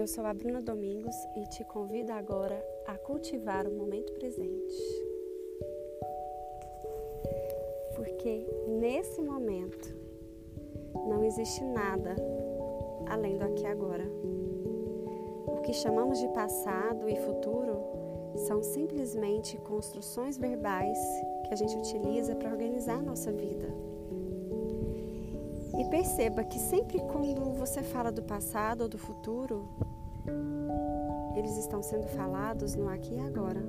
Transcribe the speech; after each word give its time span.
Eu 0.00 0.06
sou 0.06 0.24
a 0.24 0.32
Bruna 0.32 0.62
Domingos 0.62 1.14
e 1.36 1.46
te 1.50 1.62
convido 1.62 2.10
agora 2.10 2.58
a 2.86 2.96
cultivar 2.96 3.66
o 3.66 3.70
momento 3.70 4.10
presente. 4.14 4.74
Porque 7.94 8.46
nesse 8.66 9.20
momento 9.20 9.94
não 11.06 11.22
existe 11.22 11.62
nada 11.62 12.16
além 13.10 13.36
do 13.36 13.44
aqui 13.44 13.62
e 13.62 13.66
agora. 13.66 14.10
O 15.46 15.60
que 15.60 15.74
chamamos 15.74 16.18
de 16.18 16.28
passado 16.28 17.06
e 17.06 17.16
futuro 17.16 17.76
são 18.46 18.62
simplesmente 18.62 19.58
construções 19.58 20.38
verbais 20.38 20.98
que 21.46 21.52
a 21.52 21.56
gente 21.56 21.76
utiliza 21.76 22.34
para 22.34 22.50
organizar 22.50 23.00
a 23.00 23.02
nossa 23.02 23.30
vida. 23.30 23.68
E 25.78 25.84
perceba 25.90 26.42
que 26.42 26.58
sempre 26.58 26.98
quando 27.00 27.52
você 27.52 27.82
fala 27.82 28.10
do 28.10 28.22
passado 28.22 28.82
ou 28.82 28.88
do 28.88 28.98
futuro, 28.98 29.68
eles 31.34 31.56
estão 31.56 31.82
sendo 31.82 32.06
falados 32.08 32.74
no 32.74 32.88
aqui 32.88 33.14
e 33.14 33.20
agora. 33.20 33.60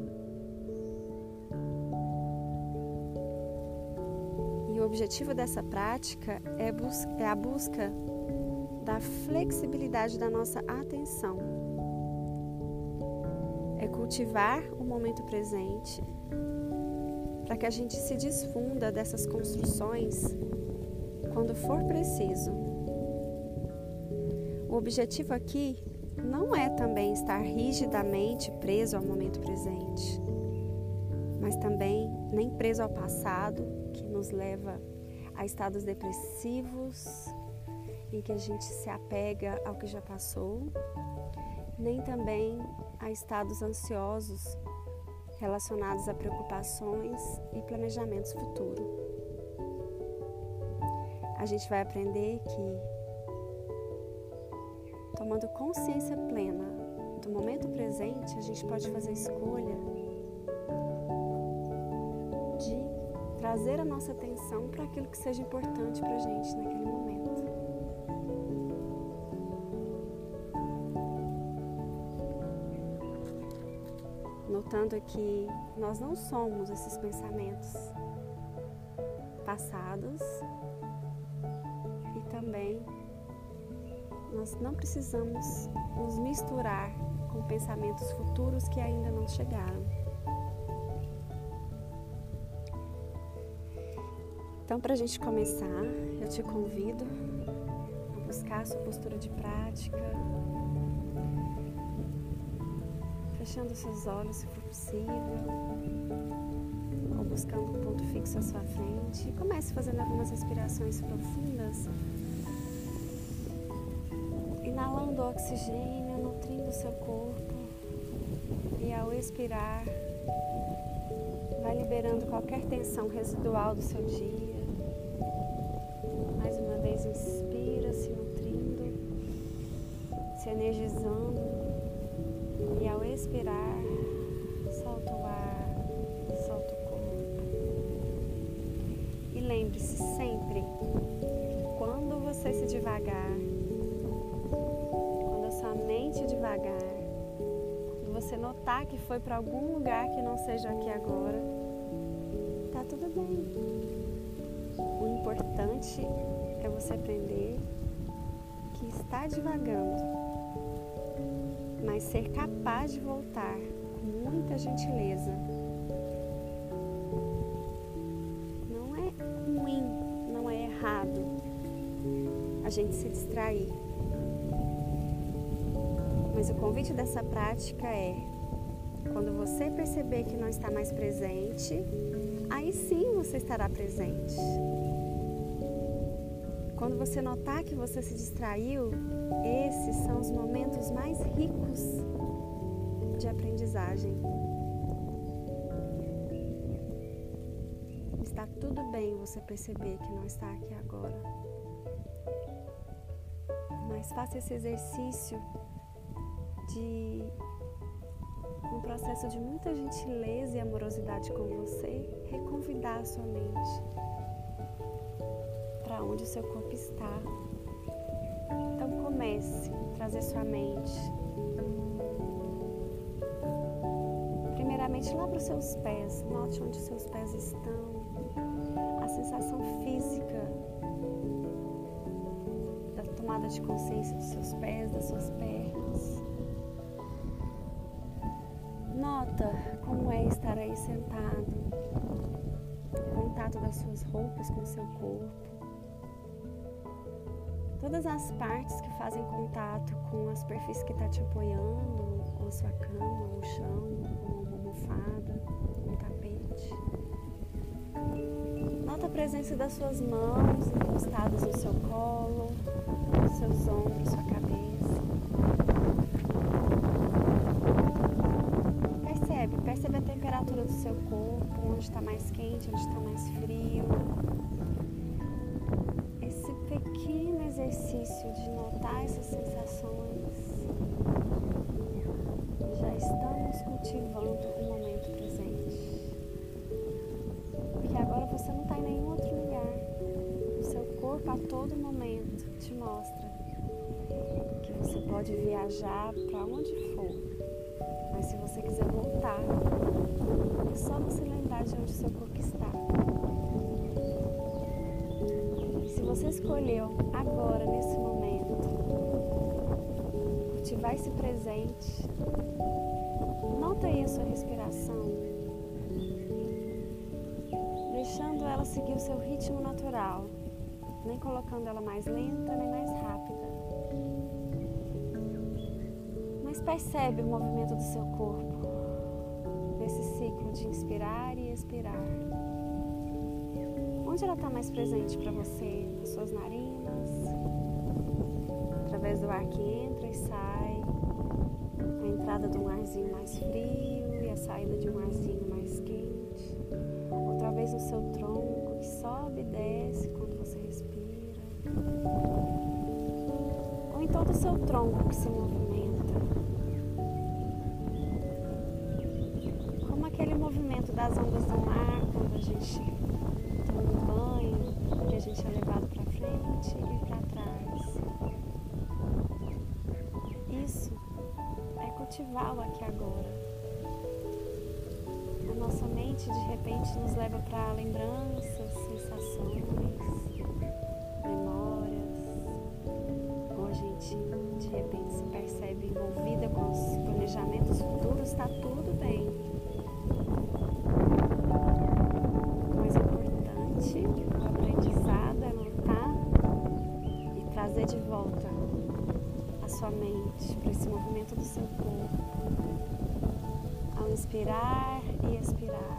E 4.73 4.79
o 4.79 4.85
objetivo 4.85 5.33
dessa 5.33 5.61
prática 5.61 6.41
é, 6.57 6.73
é 7.21 7.27
a 7.27 7.35
busca 7.35 7.91
da 8.83 8.99
flexibilidade 8.99 10.17
da 10.17 10.29
nossa 10.29 10.59
atenção. 10.67 11.37
É 13.77 13.87
cultivar 13.87 14.61
o 14.79 14.83
momento 14.83 15.23
presente 15.23 16.03
para 17.45 17.57
que 17.57 17.65
a 17.65 17.69
gente 17.69 17.95
se 17.95 18.15
desfunda 18.15 18.91
dessas 18.91 19.25
construções 19.27 20.35
quando 21.33 21.53
for 21.55 21.83
preciso. 21.83 22.51
O 24.69 24.75
objetivo 24.75 25.33
aqui 25.33 25.77
não 26.23 26.55
é 26.55 26.69
também 26.69 27.13
estar 27.13 27.39
rigidamente 27.39 28.51
preso 28.59 28.97
ao 28.97 29.03
momento 29.03 29.39
presente, 29.39 30.21
mas 31.39 31.55
também 31.57 32.09
nem 32.31 32.49
preso 32.51 32.83
ao 32.83 32.89
passado, 32.89 33.63
que 33.93 34.03
nos 34.03 34.31
leva 34.31 34.81
a 35.35 35.45
estados 35.45 35.83
depressivos, 35.83 37.25
em 38.11 38.21
que 38.21 38.31
a 38.31 38.37
gente 38.37 38.63
se 38.63 38.89
apega 38.89 39.61
ao 39.65 39.75
que 39.75 39.87
já 39.87 40.01
passou, 40.01 40.71
nem 41.79 42.01
também 42.01 42.59
a 42.99 43.09
estados 43.09 43.61
ansiosos 43.61 44.57
relacionados 45.39 46.07
a 46.07 46.13
preocupações 46.13 47.21
e 47.53 47.61
planejamentos 47.63 48.31
futuros 48.33 49.11
a 51.41 51.45
gente 51.47 51.67
vai 51.67 51.81
aprender 51.81 52.39
que, 52.43 53.00
tomando 55.21 55.47
consciência 55.49 56.17
plena 56.17 56.65
do 57.21 57.29
momento 57.29 57.67
presente, 57.69 58.35
a 58.39 58.41
gente 58.41 58.65
pode 58.65 58.89
fazer 58.89 59.09
a 59.09 59.13
escolha 59.13 59.75
de 62.57 63.37
trazer 63.37 63.79
a 63.79 63.85
nossa 63.85 64.13
atenção 64.13 64.67
para 64.69 64.83
aquilo 64.83 65.05
que 65.05 65.17
seja 65.19 65.43
importante 65.43 66.01
para 66.01 66.15
a 66.15 66.17
gente 66.17 66.55
naquele 66.55 66.85
momento. 66.85 67.31
Notando 74.49 74.99
que 75.01 75.47
nós 75.77 75.99
não 75.99 76.15
somos 76.15 76.71
esses 76.71 76.97
pensamentos 76.97 77.71
passados 79.45 80.19
nós 84.33 84.57
não 84.59 84.73
precisamos 84.73 85.69
nos 85.97 86.17
misturar 86.19 86.91
com 87.31 87.43
pensamentos 87.43 88.11
futuros 88.13 88.67
que 88.69 88.79
ainda 88.79 89.11
não 89.11 89.27
chegaram. 89.27 89.85
Então, 94.63 94.79
para 94.79 94.93
a 94.93 94.95
gente 94.95 95.19
começar, 95.19 95.83
eu 96.21 96.29
te 96.29 96.41
convido 96.41 97.03
a 98.15 98.19
buscar 98.21 98.61
a 98.61 98.65
sua 98.65 98.79
postura 98.79 99.17
de 99.17 99.29
prática, 99.29 99.97
fechando 103.37 103.75
seus 103.75 104.07
olhos 104.07 104.37
se 104.37 104.47
for 104.47 104.63
possível, 104.63 105.13
ou 107.17 107.25
buscando 107.25 107.77
um 107.77 107.81
ponto 107.81 108.03
fixo 108.05 108.37
à 108.37 108.41
sua 108.41 108.61
frente. 108.61 109.33
Comece 109.33 109.73
fazendo 109.73 109.99
algumas 109.99 110.31
respirações 110.31 111.01
profundas 111.01 111.89
inalando 114.71 115.21
oxigênio, 115.23 116.17
nutrindo 116.17 116.71
seu 116.71 116.91
corpo 116.93 117.53
e 118.79 118.93
ao 118.93 119.13
expirar, 119.13 119.83
vai 121.61 121.77
liberando 121.77 122.25
qualquer 122.27 122.61
tensão 122.61 123.09
residual 123.09 123.75
do 123.75 123.81
seu 123.81 124.01
dia. 124.01 124.61
Mais 126.37 126.57
uma 126.57 126.77
vez, 126.77 127.05
inspira, 127.05 127.91
se 127.91 128.09
nutrindo, 128.09 128.93
se 130.41 130.49
energizando 130.49 131.41
e 132.81 132.87
ao 132.87 133.03
expirar, 133.03 133.77
solta 134.71 135.13
o 135.13 135.25
ar, 135.25 135.75
solta 136.47 136.73
o 136.73 136.77
corpo. 136.77 137.41
E 139.35 139.39
lembre-se 139.41 139.97
sempre 139.97 140.63
quando 141.77 142.19
você 142.23 142.53
se 142.53 142.67
devagar, 142.67 143.37
mente 146.11 146.25
devagar. 146.25 146.81
Quando 147.37 148.13
você 148.13 148.35
notar 148.35 148.85
que 148.85 148.97
foi 148.97 149.19
para 149.19 149.37
algum 149.37 149.73
lugar 149.73 150.09
que 150.09 150.21
não 150.21 150.37
seja 150.37 150.69
aqui 150.69 150.89
agora, 150.89 151.39
tá 152.71 152.83
tudo 152.83 153.07
bem. 153.13 153.45
O 154.77 155.19
importante 155.19 156.01
é 156.63 156.69
você 156.69 156.93
aprender 156.93 157.57
que 158.73 158.87
está 158.87 159.27
devagando, 159.27 160.01
mas 161.85 162.03
ser 162.03 162.29
capaz 162.31 162.93
de 162.93 162.99
voltar 162.99 163.57
com 163.99 164.29
muita 164.29 164.57
gentileza. 164.57 165.31
Não 168.69 168.95
é 168.95 169.61
ruim, 169.61 169.83
não 170.33 170.49
é 170.49 170.63
errado 170.63 171.21
a 172.65 172.69
gente 172.69 172.95
se 172.95 173.09
distrair. 173.09 173.90
Mas 176.41 176.49
o 176.49 176.55
convite 176.55 176.91
dessa 176.91 177.23
prática 177.23 177.85
é: 177.85 178.15
quando 179.13 179.31
você 179.31 179.69
perceber 179.69 180.23
que 180.23 180.35
não 180.35 180.47
está 180.49 180.71
mais 180.71 180.91
presente, 180.91 181.85
aí 182.49 182.73
sim 182.73 183.13
você 183.13 183.37
estará 183.37 183.69
presente. 183.69 184.35
Quando 186.75 186.97
você 186.97 187.21
notar 187.21 187.63
que 187.63 187.75
você 187.75 188.01
se 188.01 188.15
distraiu, 188.15 188.89
esses 189.67 189.95
são 189.97 190.19
os 190.19 190.31
momentos 190.31 190.89
mais 190.89 191.21
ricos 191.21 191.79
de 193.19 193.27
aprendizagem. 193.27 194.17
Está 198.23 198.47
tudo 198.59 198.83
bem 198.91 199.15
você 199.15 199.39
perceber 199.41 199.95
que 199.99 200.11
não 200.11 200.25
está 200.25 200.51
aqui 200.53 200.73
agora. 200.73 201.21
Mas 203.87 204.11
faça 204.11 204.39
esse 204.39 204.55
exercício 204.55 205.39
de 206.73 207.23
um 208.73 208.81
processo 208.81 209.27
de 209.27 209.37
muita 209.39 209.73
gentileza 209.73 210.57
e 210.57 210.59
amorosidade 210.59 211.31
com 211.33 211.43
você, 211.47 212.09
reconvidar 212.25 212.99
a 212.99 213.05
sua 213.05 213.23
mente 213.23 213.83
para 215.83 216.03
onde 216.03 216.23
o 216.23 216.27
seu 216.27 216.43
corpo 216.43 216.73
está. 216.73 217.21
Então 218.75 219.03
comece 219.03 219.71
a 219.71 219.95
trazer 219.95 220.21
sua 220.21 220.43
mente 220.43 220.93
primeiramente 224.91 225.13
lá 225.15 225.27
para 225.27 225.37
os 225.37 225.43
seus 225.43 225.75
pés, 225.77 226.23
note 226.23 226.61
onde 226.61 226.77
os 226.77 226.83
seus 226.83 227.05
pés 227.07 227.33
estão, 227.33 228.05
a 229.01 229.07
sensação 229.07 229.59
física 229.83 230.51
da 232.95 233.03
tomada 233.13 233.47
de 233.47 233.61
consciência 233.61 234.15
dos 234.17 234.25
seus 234.25 234.53
pés, 234.55 234.90
sentado, 240.91 241.45
contato 243.15 243.59
das 243.59 243.75
suas 243.75 244.03
roupas 244.03 244.49
com 244.49 244.61
o 244.61 244.65
seu 244.65 244.85
corpo. 244.99 245.51
Todas 247.79 248.05
as 248.05 248.31
partes 248.33 248.79
que 248.81 248.89
fazem 248.97 249.23
contato 249.23 249.95
com 250.11 250.29
a 250.29 250.35
superfície 250.35 250.85
que 250.85 250.91
está 250.93 251.07
te 251.07 251.21
apoiando, 251.21 252.23
ou 252.39 252.47
a 252.47 252.51
sua 252.51 252.69
cama, 252.71 253.23
ou 253.31 253.39
o 253.39 253.43
chão, 253.43 253.83
ou 254.23 254.43
uma 254.43 254.51
almofada, 254.51 255.41
um 255.87 255.95
tapete. 255.95 256.75
Nota 258.85 259.07
a 259.07 259.09
presença 259.09 259.55
das 259.55 259.73
suas 259.73 259.99
mãos 260.01 260.67
encostadas 260.67 261.41
no 261.41 261.57
seu 261.57 261.73
colo, 261.89 262.51
seus 263.39 263.67
ombros, 263.67 264.09
sua 264.09 264.23
cabeça. 264.23 264.41
seu 270.81 270.95
corpo, 271.09 271.70
onde 271.81 271.89
está 271.89 272.01
mais 272.01 272.29
quente, 272.29 272.69
onde 272.69 272.79
está 272.79 272.99
mais 272.99 273.27
frio. 273.39 273.83
Esse 276.21 276.53
pequeno 276.69 277.43
exercício 277.43 278.31
de 278.33 278.51
notar 278.51 279.03
essas 279.03 279.25
sensações, 279.25 280.67
já 282.79 282.95
estamos 282.95 283.61
cultivando 283.63 284.47
o 284.59 284.63
momento 284.63 285.09
presente. 285.09 286.13
Porque 287.73 287.97
agora 287.97 288.27
você 288.27 288.51
não 288.51 288.61
está 288.61 288.77
em 288.77 288.83
nenhum 288.83 289.09
outro 289.09 289.35
lugar. 289.35 290.59
O 290.59 290.63
seu 290.63 290.83
corpo 291.01 291.31
a 291.31 291.37
todo 291.49 291.75
momento 291.75 292.47
te 292.59 292.75
mostra 292.75 293.27
que 294.61 294.71
você 294.73 294.99
pode 294.99 295.35
viajar 295.35 296.13
para 296.29 296.45
onde 296.45 296.75
for 296.93 297.41
mas 298.13 298.25
se 298.25 298.37
você 298.37 298.61
quiser 298.61 298.85
voltar, 298.85 299.39
é 300.71 300.75
só 300.75 300.99
você 300.99 301.21
lembrar 301.21 301.40
de 301.59 301.75
onde 301.75 301.91
o 301.91 301.93
seu 301.93 302.09
corpo 302.09 302.37
está. 302.39 302.71
Se 305.87 306.01
você 306.01 306.29
escolheu 306.29 306.89
agora, 307.13 307.65
nesse 307.65 307.97
momento, 307.97 308.69
cultivar 310.51 310.95
esse 310.95 311.11
presente, 311.11 312.07
nota 313.59 313.87
aí 313.87 314.03
a 314.03 314.07
sua 314.07 314.23
respiração, 314.23 315.03
deixando 317.91 318.45
ela 318.45 318.65
seguir 318.65 318.93
o 318.93 318.99
seu 318.99 319.19
ritmo 319.19 319.61
natural, 319.61 320.25
nem 321.05 321.19
colocando 321.19 321.67
ela 321.67 321.81
mais 321.81 322.05
lenta 322.05 322.55
nem 322.55 322.69
mais 322.69 322.89
rápida 322.89 323.51
percebe 326.71 327.21
o 327.21 327.25
movimento 327.25 327.75
do 327.75 327.81
seu 327.81 328.05
corpo 328.17 328.70
nesse 329.81 330.03
ciclo 330.03 330.51
de 330.51 330.67
inspirar 330.67 331.35
e 331.37 331.51
expirar. 331.51 332.05
Onde 334.05 334.23
ela 334.23 334.33
está 334.33 334.49
mais 334.49 334.69
presente 334.69 335.17
para 335.17 335.31
você? 335.31 335.89
Nas 335.99 336.09
suas 336.09 336.31
narinas, 336.31 337.09
através 338.85 339.21
do 339.21 339.29
ar 339.29 339.45
que 339.47 339.61
entra 339.61 340.07
e 340.07 340.13
sai, 340.13 340.81
a 342.03 342.07
entrada 342.07 342.47
de 342.47 342.57
um 342.59 342.67
arzinho 342.67 343.11
mais 343.11 343.37
frio 343.39 344.21
e 344.23 344.29
a 344.29 344.35
saída 344.35 344.77
de 344.77 344.89
um 344.89 344.99
arzinho 344.99 345.49
mais 345.49 345.79
quente, 345.79 346.57
outra 347.09 347.51
vez 347.51 347.73
no 347.73 347.79
seu 347.79 348.01
tronco 348.11 348.77
que 348.77 348.85
sobe 348.85 349.41
e 349.41 349.45
desce 349.45 350.09
quando 350.09 350.37
você 350.37 350.59
respira, 350.59 351.41
ou 353.95 354.01
em 354.01 354.07
todo 354.07 354.29
o 354.29 354.35
seu 354.35 354.59
tronco 354.59 355.07
que 355.09 355.15
se 355.15 355.29
movimenta 355.29 355.70
das 361.01 361.17
ondas 361.17 361.45
do 361.45 361.57
mar 361.65 361.99
quando 362.13 362.35
a 362.35 362.37
gente 362.37 362.79
toma 363.65 363.81
um 363.81 364.05
banho, 364.05 365.07
que 365.09 365.15
a 365.15 365.19
gente 365.19 365.47
é 365.47 365.49
levado 365.49 365.87
para 365.87 366.03
frente 366.03 366.77
e 366.77 367.05
para 367.07 367.17
trás. 367.33 367.99
Isso 370.63 370.93
é 371.79 371.87
cultivar 371.97 372.55
o 372.55 372.61
aqui 372.61 372.83
agora. 372.83 373.33
A 375.49 375.55
nossa 375.55 375.87
mente 375.87 376.29
de 376.29 376.39
repente 376.41 376.95
nos 376.99 377.15
leva 377.15 377.39
para 377.49 377.73
lembranças, 377.73 378.71
sensações, 378.87 379.65
memórias, 381.23 382.45
ou 383.57 383.65
a 383.65 383.73
gente 383.73 384.15
de 384.59 384.67
repente 384.67 385.13
se 385.13 385.23
percebe 385.23 385.87
envolvida 385.87 386.47
com 386.49 386.69
os 386.69 386.97
planejamentos 386.99 387.81
futuros, 387.81 388.29
está 388.29 388.47
tudo 388.47 388.93
bem. 388.99 389.30
Sua 399.81 399.89
mente, 399.89 400.55
para 400.57 400.69
esse 400.69 400.87
movimento 400.87 401.33
do 401.33 401.41
seu 401.41 401.63
corpo, 401.63 402.23
ao 403.99 404.07
inspirar 404.09 405.01
e 405.27 405.37
expirar. 405.37 405.97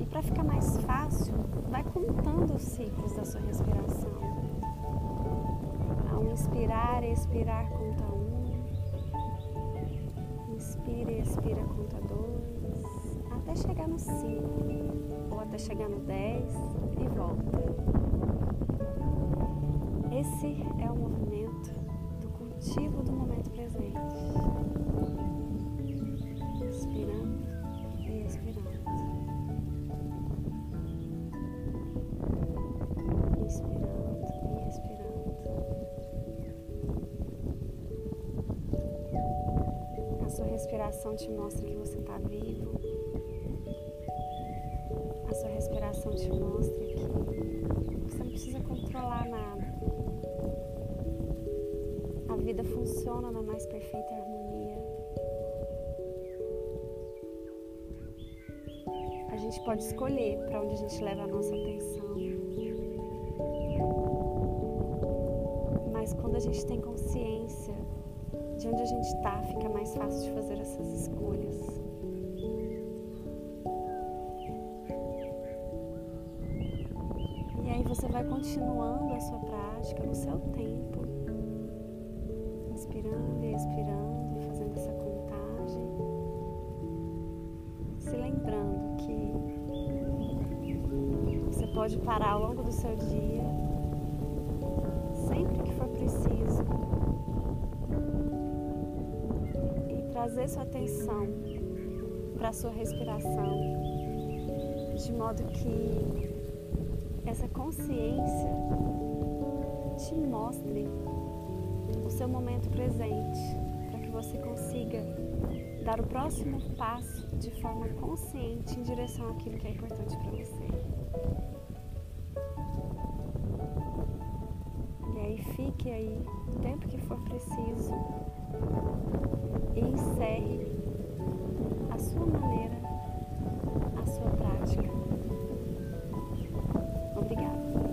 E 0.00 0.06
para 0.06 0.22
ficar 0.22 0.42
mais 0.42 0.78
fácil, 0.78 1.34
vai 1.68 1.84
contando 1.84 2.54
os 2.54 2.62
ciclos 2.62 3.12
da 3.12 3.26
sua 3.26 3.42
respiração. 3.42 4.10
Ao 6.10 6.24
inspirar 6.32 7.04
e 7.04 7.12
expirar, 7.12 7.68
conta 7.68 8.04
um. 8.04 8.54
Inspira 10.54 11.12
e 11.12 11.20
expira, 11.20 11.62
conta 11.62 12.00
dois. 12.08 13.20
Até 13.32 13.54
chegar 13.54 13.86
no 13.86 13.98
cinco, 13.98 14.64
ou 15.30 15.40
até 15.40 15.58
chegar 15.58 15.90
no 15.90 16.00
dez 16.00 16.50
e 16.98 17.06
volta. 17.08 17.60
Esse 20.10 20.64
é 20.82 20.90
o 20.90 20.96
movimento 20.96 21.79
ativo 22.60 23.02
do 23.02 23.12
momento 23.12 23.50
presente. 23.50 23.96
Inspirando 26.62 27.48
e 27.98 28.26
expirando. 28.26 28.68
Inspirando 33.46 34.26
e 34.44 34.68
expirando. 34.68 35.10
A 40.22 40.28
sua 40.28 40.44
respiração 40.44 41.16
te 41.16 41.30
mostra 41.30 41.66
que 41.66 41.74
você 41.74 41.98
está 41.98 42.18
vivo. 42.18 42.78
A 45.28 45.34
sua 45.34 45.48
respiração 45.48 46.14
te 46.14 46.30
mostra 46.30 46.89
vida 52.50 52.64
funciona 52.64 53.30
na 53.30 53.42
mais 53.42 53.64
perfeita 53.66 54.12
harmonia. 54.12 54.76
A 59.30 59.36
gente 59.36 59.60
pode 59.60 59.84
escolher 59.84 60.36
para 60.46 60.60
onde 60.60 60.74
a 60.74 60.76
gente 60.78 61.04
leva 61.04 61.22
a 61.22 61.26
nossa 61.28 61.54
atenção. 61.54 62.16
Mas 65.92 66.12
quando 66.14 66.34
a 66.34 66.40
gente 66.40 66.66
tem 66.66 66.80
consciência 66.80 67.74
de 68.58 68.66
onde 68.66 68.82
a 68.82 68.86
gente 68.86 69.06
está, 69.06 69.42
fica 69.44 69.68
mais 69.68 69.94
fácil 69.94 70.28
de 70.28 70.32
fazer 70.32 70.58
essas 70.58 70.88
escolhas. 71.02 71.80
E 77.62 77.70
aí 77.70 77.84
você 77.84 78.08
vai 78.08 78.24
continuando 78.24 79.14
a 79.14 79.20
sua 79.20 79.38
prática 79.38 80.02
no 80.02 80.16
seu 80.16 80.40
tempo 80.52 81.09
que 91.26 91.38
você 91.38 91.66
pode 91.68 91.98
parar 91.98 92.32
ao 92.32 92.42
longo 92.48 92.62
do 92.62 92.72
seu 92.72 92.94
dia, 92.96 93.44
sempre 95.28 95.58
que 95.62 95.72
for 95.72 95.88
preciso, 95.88 96.64
e 99.88 100.12
trazer 100.12 100.48
sua 100.48 100.62
atenção 100.62 101.26
para 102.36 102.48
a 102.48 102.52
sua 102.52 102.70
respiração, 102.70 103.60
de 104.96 105.12
modo 105.12 105.42
que 105.44 106.30
essa 107.26 107.46
consciência 107.48 108.50
te 109.96 110.14
mostre 110.14 110.88
o 112.04 112.10
seu 112.10 112.26
momento 112.28 112.68
presente, 112.70 113.40
para 113.90 114.00
que 114.00 114.10
você 114.10 114.38
consiga 114.38 115.00
dar 115.84 116.00
o 116.00 116.06
próximo 116.06 116.60
passo 116.76 117.19
de 117.38 117.50
forma 117.60 117.88
consciente 118.00 118.78
em 118.78 118.82
direção 118.82 119.30
àquilo 119.30 119.58
que 119.58 119.66
é 119.66 119.70
importante 119.70 120.16
para 120.16 120.30
você. 120.30 120.68
E 125.14 125.20
aí 125.20 125.38
fique 125.56 125.90
aí 125.90 126.26
o 126.48 126.58
tempo 126.60 126.88
que 126.88 126.98
for 126.98 127.18
preciso 127.22 127.94
e 129.74 129.80
encerre 129.80 130.60
a 131.90 131.98
sua 131.98 132.26
maneira, 132.26 132.76
a 134.00 134.06
sua 134.06 134.30
prática. 134.30 134.90
Obrigada. 137.16 137.89